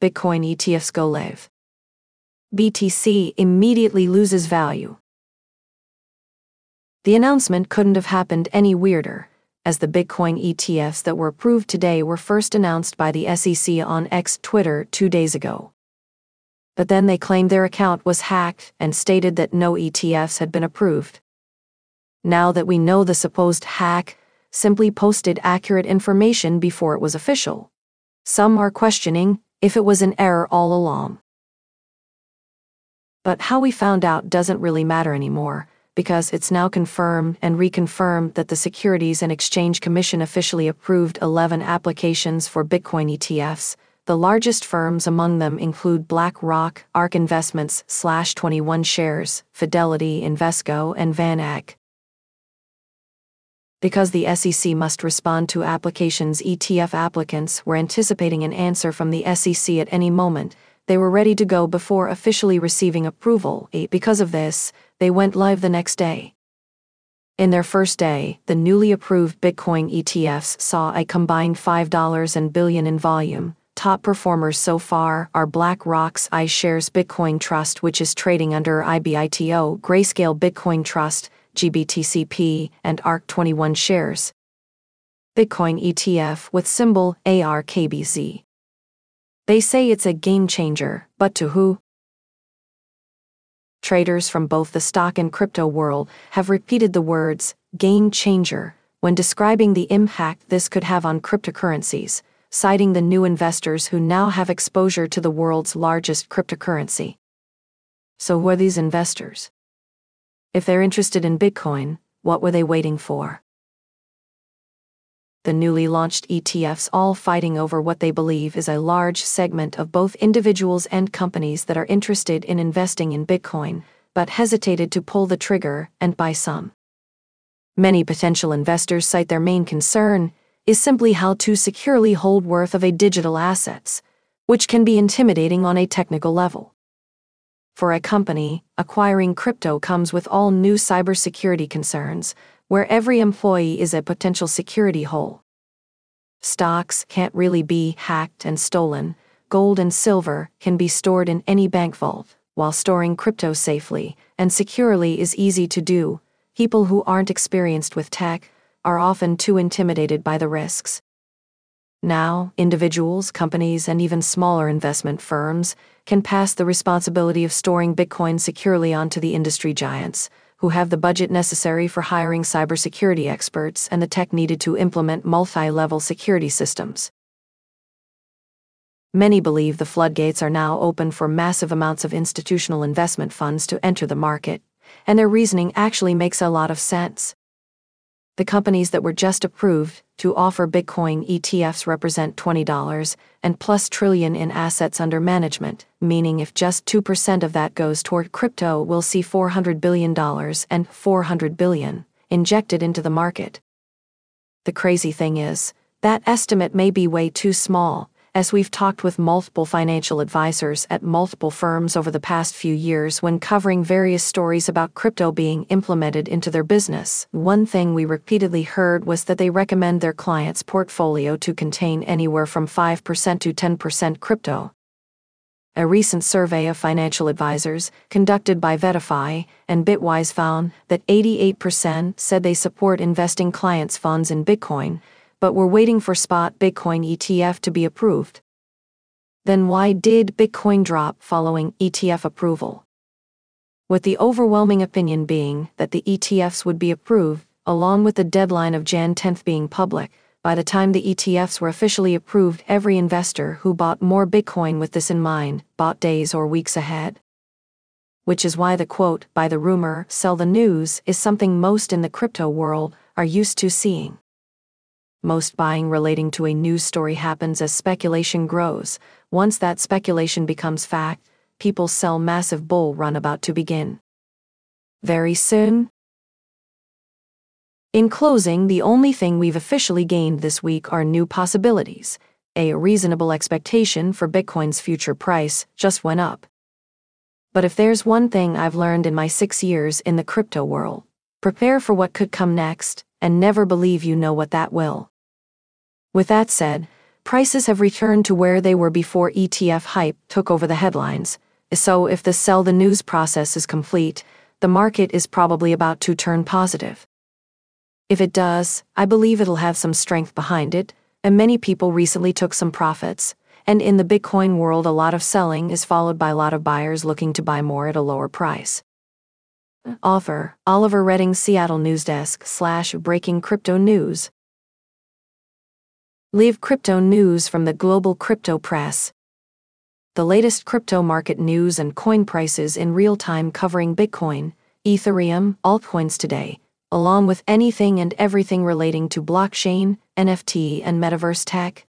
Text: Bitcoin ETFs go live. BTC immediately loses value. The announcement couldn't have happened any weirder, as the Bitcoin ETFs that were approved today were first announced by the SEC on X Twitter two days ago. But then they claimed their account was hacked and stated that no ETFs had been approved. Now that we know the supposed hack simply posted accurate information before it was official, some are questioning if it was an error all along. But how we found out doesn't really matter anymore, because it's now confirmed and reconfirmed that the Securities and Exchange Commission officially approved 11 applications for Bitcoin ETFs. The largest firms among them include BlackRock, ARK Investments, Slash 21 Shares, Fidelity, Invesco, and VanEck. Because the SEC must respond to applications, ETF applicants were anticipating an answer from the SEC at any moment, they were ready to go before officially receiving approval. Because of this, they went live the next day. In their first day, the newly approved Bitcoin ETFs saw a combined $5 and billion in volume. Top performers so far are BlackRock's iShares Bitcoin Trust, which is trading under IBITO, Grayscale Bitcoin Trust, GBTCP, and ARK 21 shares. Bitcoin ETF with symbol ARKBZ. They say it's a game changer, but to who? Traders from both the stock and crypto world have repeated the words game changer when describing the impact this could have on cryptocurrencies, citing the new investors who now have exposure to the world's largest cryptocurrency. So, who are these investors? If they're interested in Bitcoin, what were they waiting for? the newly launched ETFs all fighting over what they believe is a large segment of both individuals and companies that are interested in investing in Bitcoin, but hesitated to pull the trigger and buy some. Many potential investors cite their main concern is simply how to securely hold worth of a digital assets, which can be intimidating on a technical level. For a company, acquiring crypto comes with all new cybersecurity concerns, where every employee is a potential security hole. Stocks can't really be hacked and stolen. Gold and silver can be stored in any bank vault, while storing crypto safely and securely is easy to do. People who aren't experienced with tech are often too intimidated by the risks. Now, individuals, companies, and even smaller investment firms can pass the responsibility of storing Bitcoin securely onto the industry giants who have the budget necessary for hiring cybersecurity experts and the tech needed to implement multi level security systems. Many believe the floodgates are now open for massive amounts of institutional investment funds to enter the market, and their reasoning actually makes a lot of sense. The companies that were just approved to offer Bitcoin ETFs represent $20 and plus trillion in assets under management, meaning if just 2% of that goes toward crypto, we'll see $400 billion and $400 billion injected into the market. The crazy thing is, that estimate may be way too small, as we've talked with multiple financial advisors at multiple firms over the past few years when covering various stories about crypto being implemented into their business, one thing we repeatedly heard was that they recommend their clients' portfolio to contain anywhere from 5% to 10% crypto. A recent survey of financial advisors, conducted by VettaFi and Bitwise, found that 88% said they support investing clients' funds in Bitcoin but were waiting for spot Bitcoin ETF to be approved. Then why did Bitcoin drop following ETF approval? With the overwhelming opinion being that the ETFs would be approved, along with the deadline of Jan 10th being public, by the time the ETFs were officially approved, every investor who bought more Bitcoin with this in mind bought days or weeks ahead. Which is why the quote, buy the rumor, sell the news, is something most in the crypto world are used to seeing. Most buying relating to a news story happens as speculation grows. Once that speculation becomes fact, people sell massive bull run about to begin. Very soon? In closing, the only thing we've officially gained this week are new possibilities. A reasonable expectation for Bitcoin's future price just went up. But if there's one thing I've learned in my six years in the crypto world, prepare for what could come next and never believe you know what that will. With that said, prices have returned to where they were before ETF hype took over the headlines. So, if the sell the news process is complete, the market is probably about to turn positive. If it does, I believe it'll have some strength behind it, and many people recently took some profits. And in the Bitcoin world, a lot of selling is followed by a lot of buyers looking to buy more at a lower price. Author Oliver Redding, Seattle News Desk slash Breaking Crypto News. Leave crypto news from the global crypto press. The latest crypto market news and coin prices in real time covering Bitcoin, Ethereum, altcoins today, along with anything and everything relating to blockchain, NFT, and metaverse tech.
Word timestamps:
Bitcoin 0.00 0.54
ETFs 0.54 0.92
go 0.92 1.08
live. 1.08 1.50
BTC 2.54 3.34
immediately 3.36 4.06
loses 4.06 4.46
value. 4.46 4.96
The 7.02 7.16
announcement 7.16 7.68
couldn't 7.68 7.96
have 7.96 8.06
happened 8.06 8.48
any 8.52 8.76
weirder, 8.76 9.28
as 9.64 9.78
the 9.78 9.88
Bitcoin 9.88 10.40
ETFs 10.40 11.02
that 11.02 11.16
were 11.16 11.26
approved 11.26 11.68
today 11.68 12.04
were 12.04 12.16
first 12.16 12.54
announced 12.54 12.96
by 12.96 13.10
the 13.10 13.34
SEC 13.34 13.84
on 13.84 14.06
X 14.12 14.38
Twitter 14.40 14.84
two 14.84 15.08
days 15.08 15.34
ago. 15.34 15.72
But 16.76 16.86
then 16.86 17.06
they 17.06 17.18
claimed 17.18 17.50
their 17.50 17.64
account 17.64 18.06
was 18.06 18.20
hacked 18.20 18.72
and 18.78 18.94
stated 18.94 19.34
that 19.34 19.52
no 19.52 19.72
ETFs 19.72 20.38
had 20.38 20.52
been 20.52 20.62
approved. 20.62 21.18
Now 22.22 22.52
that 22.52 22.68
we 22.68 22.78
know 22.78 23.02
the 23.02 23.14
supposed 23.14 23.64
hack 23.64 24.16
simply 24.52 24.92
posted 24.92 25.40
accurate 25.42 25.86
information 25.86 26.60
before 26.60 26.94
it 26.94 27.00
was 27.00 27.16
official, 27.16 27.72
some 28.24 28.58
are 28.58 28.70
questioning 28.70 29.40
if 29.60 29.76
it 29.76 29.84
was 29.84 30.02
an 30.02 30.14
error 30.18 30.46
all 30.50 30.72
along. 30.72 31.18
But 33.24 33.42
how 33.42 33.58
we 33.58 33.70
found 33.70 34.04
out 34.04 34.30
doesn't 34.30 34.60
really 34.60 34.84
matter 34.84 35.14
anymore, 35.14 35.66
because 35.96 36.32
it's 36.32 36.50
now 36.50 36.68
confirmed 36.68 37.36
and 37.42 37.58
reconfirmed 37.58 38.34
that 38.34 38.48
the 38.48 38.56
Securities 38.56 39.20
and 39.20 39.32
Exchange 39.32 39.80
Commission 39.80 40.22
officially 40.22 40.68
approved 40.68 41.18
11 41.20 41.60
applications 41.60 42.46
for 42.46 42.64
Bitcoin 42.64 43.18
ETFs. 43.18 43.74
The 44.06 44.16
largest 44.16 44.64
firms 44.64 45.06
among 45.06 45.40
them 45.40 45.58
include 45.58 46.06
BlackRock, 46.06 46.84
ARK 46.94 47.16
Investments, 47.16 47.82
Slash 47.88 48.34
21 48.36 48.84
Shares, 48.84 49.42
Fidelity, 49.52 50.22
Invesco, 50.22 50.94
and 50.96 51.12
VanEck. 51.14 51.74
Because 53.80 54.10
the 54.10 54.34
SEC 54.34 54.74
must 54.74 55.04
respond 55.04 55.48
to 55.50 55.62
applications, 55.62 56.42
ETF 56.42 56.94
applicants 56.94 57.64
were 57.64 57.76
anticipating 57.76 58.42
an 58.42 58.52
answer 58.52 58.90
from 58.90 59.10
the 59.10 59.22
SEC 59.36 59.76
at 59.76 59.92
any 59.92 60.10
moment, 60.10 60.56
they 60.88 60.98
were 60.98 61.10
ready 61.10 61.36
to 61.36 61.44
go 61.44 61.68
before 61.68 62.08
officially 62.08 62.58
receiving 62.58 63.06
approval. 63.06 63.68
Because 63.90 64.20
of 64.20 64.32
this, 64.32 64.72
they 64.98 65.10
went 65.10 65.36
live 65.36 65.60
the 65.60 65.68
next 65.68 65.94
day. 65.94 66.34
In 67.36 67.50
their 67.50 67.62
first 67.62 68.00
day, 68.00 68.40
the 68.46 68.56
newly 68.56 68.90
approved 68.90 69.40
Bitcoin 69.40 69.94
ETFs 69.94 70.60
saw 70.60 70.92
a 70.92 71.04
combined 71.04 71.54
$5 71.54 72.34
and 72.34 72.52
billion 72.52 72.84
in 72.84 72.98
volume. 72.98 73.54
Top 73.76 74.02
performers 74.02 74.58
so 74.58 74.80
far 74.80 75.30
are 75.34 75.46
BlackRock's 75.46 76.28
iShares 76.30 76.90
Bitcoin 76.90 77.38
Trust, 77.38 77.80
which 77.80 78.00
is 78.00 78.12
trading 78.12 78.54
under 78.54 78.82
IBITO, 78.82 79.78
Grayscale 79.78 80.36
Bitcoin 80.36 80.84
Trust, 80.84 81.30
GBTCP, 81.54 82.70
and 82.82 83.00
ARK 83.04 83.26
21 83.26 83.74
shares. 83.74 84.32
Bitcoin 85.36 85.82
ETF 85.82 86.52
with 86.52 86.66
symbol 86.66 87.16
ARKBZ. 87.24 88.42
They 89.46 89.60
say 89.60 89.90
it's 89.90 90.04
a 90.04 90.12
game 90.12 90.48
changer, 90.48 91.06
but 91.16 91.34
to 91.36 91.50
who? 91.50 91.78
Traders 93.82 94.28
from 94.28 94.46
both 94.46 94.72
the 94.72 94.80
stock 94.80 95.16
and 95.18 95.32
crypto 95.32 95.66
world 95.66 96.10
have 96.32 96.50
repeated 96.50 96.92
the 96.92 97.00
words 97.00 97.54
game 97.76 98.10
changer 98.10 98.74
when 99.00 99.14
describing 99.14 99.74
the 99.74 99.90
impact 99.92 100.48
this 100.48 100.68
could 100.68 100.82
have 100.84 101.06
on 101.06 101.20
cryptocurrencies, 101.20 102.22
citing 102.50 102.92
the 102.92 103.00
new 103.00 103.24
investors 103.24 103.86
who 103.86 104.00
now 104.00 104.28
have 104.30 104.50
exposure 104.50 105.06
to 105.06 105.20
the 105.20 105.30
world's 105.30 105.76
largest 105.76 106.28
cryptocurrency. 106.28 107.14
So, 108.18 108.40
who 108.40 108.48
are 108.48 108.56
these 108.56 108.76
investors? 108.76 109.50
If 110.54 110.64
they're 110.64 110.82
interested 110.82 111.24
in 111.24 111.38
Bitcoin, 111.38 111.98
what 112.22 112.42
were 112.42 112.50
they 112.50 112.62
waiting 112.62 112.98
for? 112.98 113.42
the 115.48 115.52
newly 115.54 115.88
launched 115.88 116.28
ETFs 116.28 116.90
all 116.92 117.14
fighting 117.14 117.56
over 117.56 117.80
what 117.80 118.00
they 118.00 118.10
believe 118.10 118.54
is 118.54 118.68
a 118.68 118.78
large 118.78 119.22
segment 119.22 119.78
of 119.78 119.90
both 119.90 120.14
individuals 120.16 120.84
and 120.86 121.10
companies 121.10 121.64
that 121.64 121.76
are 121.78 121.86
interested 121.86 122.44
in 122.44 122.58
investing 122.58 123.12
in 123.12 123.26
Bitcoin, 123.26 123.82
but 124.12 124.28
hesitated 124.28 124.92
to 124.92 125.00
pull 125.00 125.26
the 125.26 125.38
trigger 125.38 125.88
and 126.02 126.18
buy 126.18 126.32
some. 126.32 126.72
Many 127.78 128.04
potential 128.04 128.52
investors 128.52 129.06
cite 129.06 129.28
their 129.28 129.40
main 129.40 129.64
concern 129.64 130.32
is 130.66 130.78
simply 130.78 131.14
how 131.14 131.32
to 131.32 131.56
securely 131.56 132.12
hold 132.12 132.44
worth 132.44 132.74
of 132.74 132.84
a 132.84 132.92
digital 132.92 133.38
assets, 133.38 134.02
which 134.44 134.68
can 134.68 134.84
be 134.84 134.98
intimidating 134.98 135.64
on 135.64 135.78
a 135.78 135.86
technical 135.86 136.34
level. 136.34 136.74
For 137.78 137.92
a 137.92 138.00
company, 138.00 138.64
acquiring 138.76 139.36
crypto 139.36 139.78
comes 139.78 140.12
with 140.12 140.26
all 140.26 140.50
new 140.50 140.74
cybersecurity 140.74 141.70
concerns, 141.70 142.34
where 142.66 142.90
every 142.90 143.20
employee 143.20 143.78
is 143.78 143.94
a 143.94 144.02
potential 144.02 144.48
security 144.48 145.04
hole. 145.04 145.44
Stocks 146.40 147.04
can't 147.08 147.32
really 147.36 147.62
be 147.62 147.94
hacked 147.96 148.44
and 148.44 148.58
stolen. 148.58 149.14
Gold 149.48 149.78
and 149.78 149.94
silver 149.94 150.50
can 150.58 150.76
be 150.76 150.88
stored 150.88 151.28
in 151.28 151.44
any 151.46 151.68
bank 151.68 151.94
vault, 151.94 152.34
while 152.56 152.72
storing 152.72 153.14
crypto 153.14 153.52
safely 153.52 154.16
and 154.36 154.52
securely 154.52 155.20
is 155.20 155.36
easy 155.36 155.68
to 155.68 155.80
do. 155.80 156.20
People 156.56 156.86
who 156.86 157.04
aren't 157.04 157.30
experienced 157.30 157.94
with 157.94 158.10
tech 158.10 158.50
are 158.84 158.98
often 158.98 159.36
too 159.36 159.56
intimidated 159.56 160.24
by 160.24 160.36
the 160.36 160.48
risks. 160.48 161.00
Now, 162.02 162.52
individuals, 162.56 163.32
companies, 163.32 163.88
and 163.88 164.00
even 164.00 164.22
smaller 164.22 164.68
investment 164.68 165.20
firms 165.20 165.74
can 166.06 166.22
pass 166.22 166.54
the 166.54 166.64
responsibility 166.64 167.42
of 167.44 167.52
storing 167.52 167.96
Bitcoin 167.96 168.38
securely 168.38 168.94
onto 168.94 169.18
the 169.18 169.34
industry 169.34 169.74
giants 169.74 170.30
who 170.58 170.68
have 170.68 170.90
the 170.90 170.96
budget 170.96 171.30
necessary 171.30 171.88
for 171.88 172.02
hiring 172.02 172.42
cybersecurity 172.42 173.28
experts 173.28 173.88
and 173.88 174.00
the 174.00 174.06
tech 174.06 174.32
needed 174.32 174.60
to 174.60 174.76
implement 174.76 175.24
multi 175.24 175.70
level 175.70 175.98
security 175.98 176.48
systems. 176.48 177.10
Many 179.12 179.40
believe 179.40 179.78
the 179.78 179.86
floodgates 179.86 180.42
are 180.42 180.50
now 180.50 180.78
open 180.80 181.10
for 181.10 181.26
massive 181.26 181.72
amounts 181.72 182.04
of 182.04 182.14
institutional 182.14 182.82
investment 182.82 183.32
funds 183.32 183.66
to 183.68 183.84
enter 183.84 184.06
the 184.06 184.14
market, 184.14 184.62
and 185.06 185.18
their 185.18 185.28
reasoning 185.28 185.72
actually 185.74 186.14
makes 186.14 186.42
a 186.42 186.48
lot 186.48 186.70
of 186.70 186.78
sense. 186.78 187.34
The 188.38 188.44
companies 188.44 188.90
that 188.90 189.02
were 189.02 189.12
just 189.12 189.44
approved 189.44 190.00
to 190.18 190.36
offer 190.36 190.68
Bitcoin 190.68 191.28
ETFs 191.28 191.88
represent 191.88 192.36
$20 192.36 193.16
and 193.42 193.58
plus 193.58 193.88
trillion 193.88 194.36
in 194.36 194.52
assets 194.52 195.00
under 195.00 195.18
management, 195.18 195.86
meaning 196.00 196.38
if 196.38 196.54
just 196.54 196.86
2% 196.86 197.42
of 197.42 197.52
that 197.54 197.74
goes 197.74 198.00
toward 198.00 198.30
crypto, 198.30 198.80
we'll 198.80 199.02
see 199.02 199.24
$400 199.24 199.80
billion 199.80 200.10
and 200.16 200.88
$400 200.88 201.56
billion 201.56 202.04
injected 202.30 202.80
into 202.80 203.02
the 203.02 203.10
market. 203.10 203.58
The 204.66 204.72
crazy 204.72 205.10
thing 205.10 205.38
is, 205.38 205.74
that 206.02 206.22
estimate 206.24 206.76
may 206.76 206.92
be 206.92 207.08
way 207.08 207.30
too 207.30 207.52
small, 207.52 208.08
as 208.38 208.52
we've 208.52 208.70
talked 208.70 209.02
with 209.02 209.18
multiple 209.18 209.66
financial 209.66 210.20
advisors 210.20 210.86
at 210.90 211.02
multiple 211.02 211.50
firms 211.50 211.96
over 211.96 212.08
the 212.08 212.20
past 212.20 212.54
few 212.54 212.72
years 212.72 213.20
when 213.20 213.40
covering 213.40 213.82
various 213.82 214.22
stories 214.22 214.68
about 214.68 214.94
crypto 214.94 215.32
being 215.32 215.64
implemented 215.70 216.28
into 216.28 216.48
their 216.48 216.62
business, 216.62 217.26
one 217.32 217.66
thing 217.66 217.94
we 217.94 218.04
repeatedly 218.04 218.62
heard 218.62 219.04
was 219.04 219.24
that 219.24 219.38
they 219.38 219.50
recommend 219.50 220.00
their 220.00 220.12
clients' 220.12 220.62
portfolio 220.62 221.36
to 221.36 221.52
contain 221.52 222.04
anywhere 222.04 222.46
from 222.46 222.64
5% 222.68 223.40
to 223.40 223.52
10% 223.52 224.20
crypto. 224.20 224.70
A 225.74 225.84
recent 225.84 226.22
survey 226.22 226.68
of 226.68 226.76
financial 226.76 227.26
advisors, 227.26 227.90
conducted 228.08 228.60
by 228.60 228.76
VettaFi 228.76 229.46
and 229.66 229.84
Bitwise, 229.84 230.32
found 230.32 230.70
that 230.86 231.04
88% 231.08 232.20
said 232.20 232.44
they 232.44 232.54
support 232.54 233.00
investing 233.00 233.50
clients' 233.50 233.98
funds 233.98 234.30
in 234.30 234.44
Bitcoin 234.44 235.00
but 235.40 235.52
were 235.52 235.66
waiting 235.66 236.00
for 236.00 236.14
spot 236.14 236.58
Bitcoin 236.58 237.06
ETF 237.16 237.60
to 237.60 237.70
be 237.70 237.84
approved. 237.84 238.40
Then 239.44 239.68
why 239.68 239.92
did 239.92 240.36
Bitcoin 240.36 240.84
drop 240.84 241.22
following 241.22 241.72
ETF 241.80 242.24
approval? 242.24 242.84
With 243.88 244.02
the 244.02 244.18
overwhelming 244.18 244.82
opinion 244.82 245.24
being 245.24 245.70
that 245.76 245.92
the 245.92 246.02
ETFs 246.06 246.64
would 246.64 246.78
be 246.78 246.90
approved, 246.90 247.46
along 247.64 248.04
with 248.04 248.16
the 248.16 248.24
deadline 248.24 248.74
of 248.74 248.84
Jan 248.84 249.14
10th 249.14 249.44
being 249.44 249.68
public, 249.68 250.10
by 250.42 250.54
the 250.54 250.64
time 250.64 250.92
the 250.92 251.14
ETFs 251.14 251.60
were 251.60 251.68
officially 251.68 252.14
approved, 252.14 252.62
every 252.68 252.98
investor 252.98 253.54
who 253.54 253.74
bought 253.74 254.02
more 254.02 254.26
Bitcoin 254.26 254.78
with 254.78 254.92
this 254.92 255.10
in 255.10 255.20
mind 255.20 255.64
bought 255.76 256.00
days 256.00 256.34
or 256.34 256.46
weeks 256.46 256.76
ahead. 256.76 257.20
Which 258.24 258.44
is 258.44 258.56
why 258.56 258.76
the 258.76 258.86
quote, 258.86 259.26
buy 259.34 259.48
the 259.48 259.58
rumor, 259.58 260.04
sell 260.08 260.36
the 260.36 260.46
news, 260.46 261.00
is 261.06 261.16
something 261.16 261.60
most 261.60 261.92
in 261.92 262.02
the 262.02 262.10
crypto 262.10 262.48
world 262.48 262.94
are 263.16 263.24
used 263.24 263.56
to 263.58 263.70
seeing. 263.70 264.18
Most 265.22 265.56
buying 265.56 265.90
relating 265.90 266.30
to 266.32 266.46
a 266.46 266.54
news 266.54 266.84
story 266.84 267.14
happens 267.14 267.60
as 267.60 267.72
speculation 267.72 268.46
grows. 268.46 269.00
Once 269.32 269.58
that 269.58 269.80
speculation 269.80 270.46
becomes 270.46 270.86
fact, 270.86 271.26
people 271.58 271.88
sell 271.88 272.20
massive 272.20 272.68
bull 272.68 272.94
run 272.94 273.16
about 273.16 273.42
to 273.42 273.52
begin. 273.52 273.98
Very 275.02 275.34
soon? 275.34 275.90
In 277.92 278.08
closing, 278.08 278.68
the 278.68 278.80
only 278.80 279.12
thing 279.12 279.40
we've 279.40 279.56
officially 279.56 280.04
gained 280.04 280.40
this 280.40 280.62
week 280.62 280.92
are 280.92 281.02
new 281.02 281.26
possibilities. 281.26 282.20
A 282.54 282.74
reasonable 282.74 283.32
expectation 283.32 284.12
for 284.12 284.28
Bitcoin's 284.28 284.80
future 284.80 285.16
price 285.16 285.66
just 285.76 286.04
went 286.04 286.20
up. 286.20 286.46
But 287.52 287.64
if 287.64 287.74
there's 287.74 288.06
one 288.06 288.28
thing 288.28 288.56
I've 288.56 288.76
learned 288.76 289.04
in 289.04 289.16
my 289.16 289.26
six 289.26 289.64
years 289.64 289.98
in 290.00 290.14
the 290.14 290.22
crypto 290.22 290.64
world, 290.64 291.02
prepare 291.40 291.80
for 291.80 291.92
what 291.92 292.12
could 292.12 292.30
come 292.30 292.54
next 292.54 293.04
and 293.20 293.40
never 293.40 293.64
believe 293.64 294.04
you 294.04 294.16
know 294.16 294.32
what 294.32 294.50
that 294.50 294.72
will. 294.72 295.10
With 296.14 296.28
that 296.28 296.50
said, 296.50 296.88
prices 297.24 297.66
have 297.66 297.80
returned 297.80 298.24
to 298.26 298.34
where 298.34 298.60
they 298.60 298.74
were 298.74 298.90
before 298.90 299.30
ETF 299.32 299.84
hype 299.84 300.16
took 300.28 300.50
over 300.50 300.66
the 300.66 300.74
headlines. 300.74 301.38
So, 301.72 302.06
if 302.06 302.22
the 302.22 302.32
sell 302.32 302.62
the 302.62 302.72
news 302.72 303.02
process 303.02 303.56
is 303.56 303.66
complete, 303.66 304.24
the 304.60 304.68
market 304.68 305.10
is 305.12 305.26
probably 305.26 305.72
about 305.72 306.00
to 306.00 306.14
turn 306.14 306.44
positive. 306.44 307.06
If 308.08 308.20
it 308.22 308.32
does, 308.32 308.82
I 308.96 309.04
believe 309.04 309.40
it'll 309.40 309.56
have 309.56 309.76
some 309.76 309.92
strength 309.92 310.34
behind 310.34 310.74
it, 310.74 310.94
and 311.22 311.36
many 311.36 311.58
people 311.58 311.92
recently 311.92 312.32
took 312.32 312.54
some 312.54 312.72
profits. 312.72 313.34
And 313.66 313.82
in 313.82 313.98
the 313.98 314.04
Bitcoin 314.04 314.56
world, 314.56 314.86
a 314.86 314.90
lot 314.90 315.12
of 315.12 315.22
selling 315.22 315.68
is 315.68 315.84
followed 315.84 316.18
by 316.18 316.30
a 316.30 316.34
lot 316.34 316.54
of 316.54 316.64
buyers 316.64 317.04
looking 317.04 317.34
to 317.34 317.42
buy 317.42 317.60
more 317.60 317.86
at 317.86 317.96
a 317.96 318.00
lower 318.00 318.28
price. 318.28 318.82
Author 320.02 320.56
Oliver 320.66 321.02
Redding, 321.02 321.34
Seattle 321.34 321.78
News 321.78 322.04
Desk 322.04 322.44
slash 322.44 322.94
Breaking 322.94 323.40
Crypto 323.40 323.76
News. 323.76 324.30
Leave 326.32 326.60
crypto 326.60 327.00
news 327.00 327.48
from 327.48 327.64
the 327.64 327.72
global 327.72 328.14
crypto 328.14 328.58
press. 328.58 329.12
The 330.14 330.26
latest 330.26 330.64
crypto 330.66 331.02
market 331.02 331.38
news 331.38 331.78
and 331.78 331.94
coin 331.94 332.24
prices 332.26 332.76
in 332.76 332.92
real 332.92 333.16
time 333.16 333.50
covering 333.50 333.96
Bitcoin, 333.96 334.52
Ethereum, 334.84 335.56
altcoins 335.64 336.18
today, 336.18 336.58
along 336.92 337.26
with 337.26 337.42
anything 337.48 337.98
and 337.98 338.14
everything 338.18 338.64
relating 338.64 339.08
to 339.08 339.22
blockchain, 339.22 339.96
NFT, 340.16 340.82
and 340.84 341.02
metaverse 341.02 341.44
tech. 341.46 341.87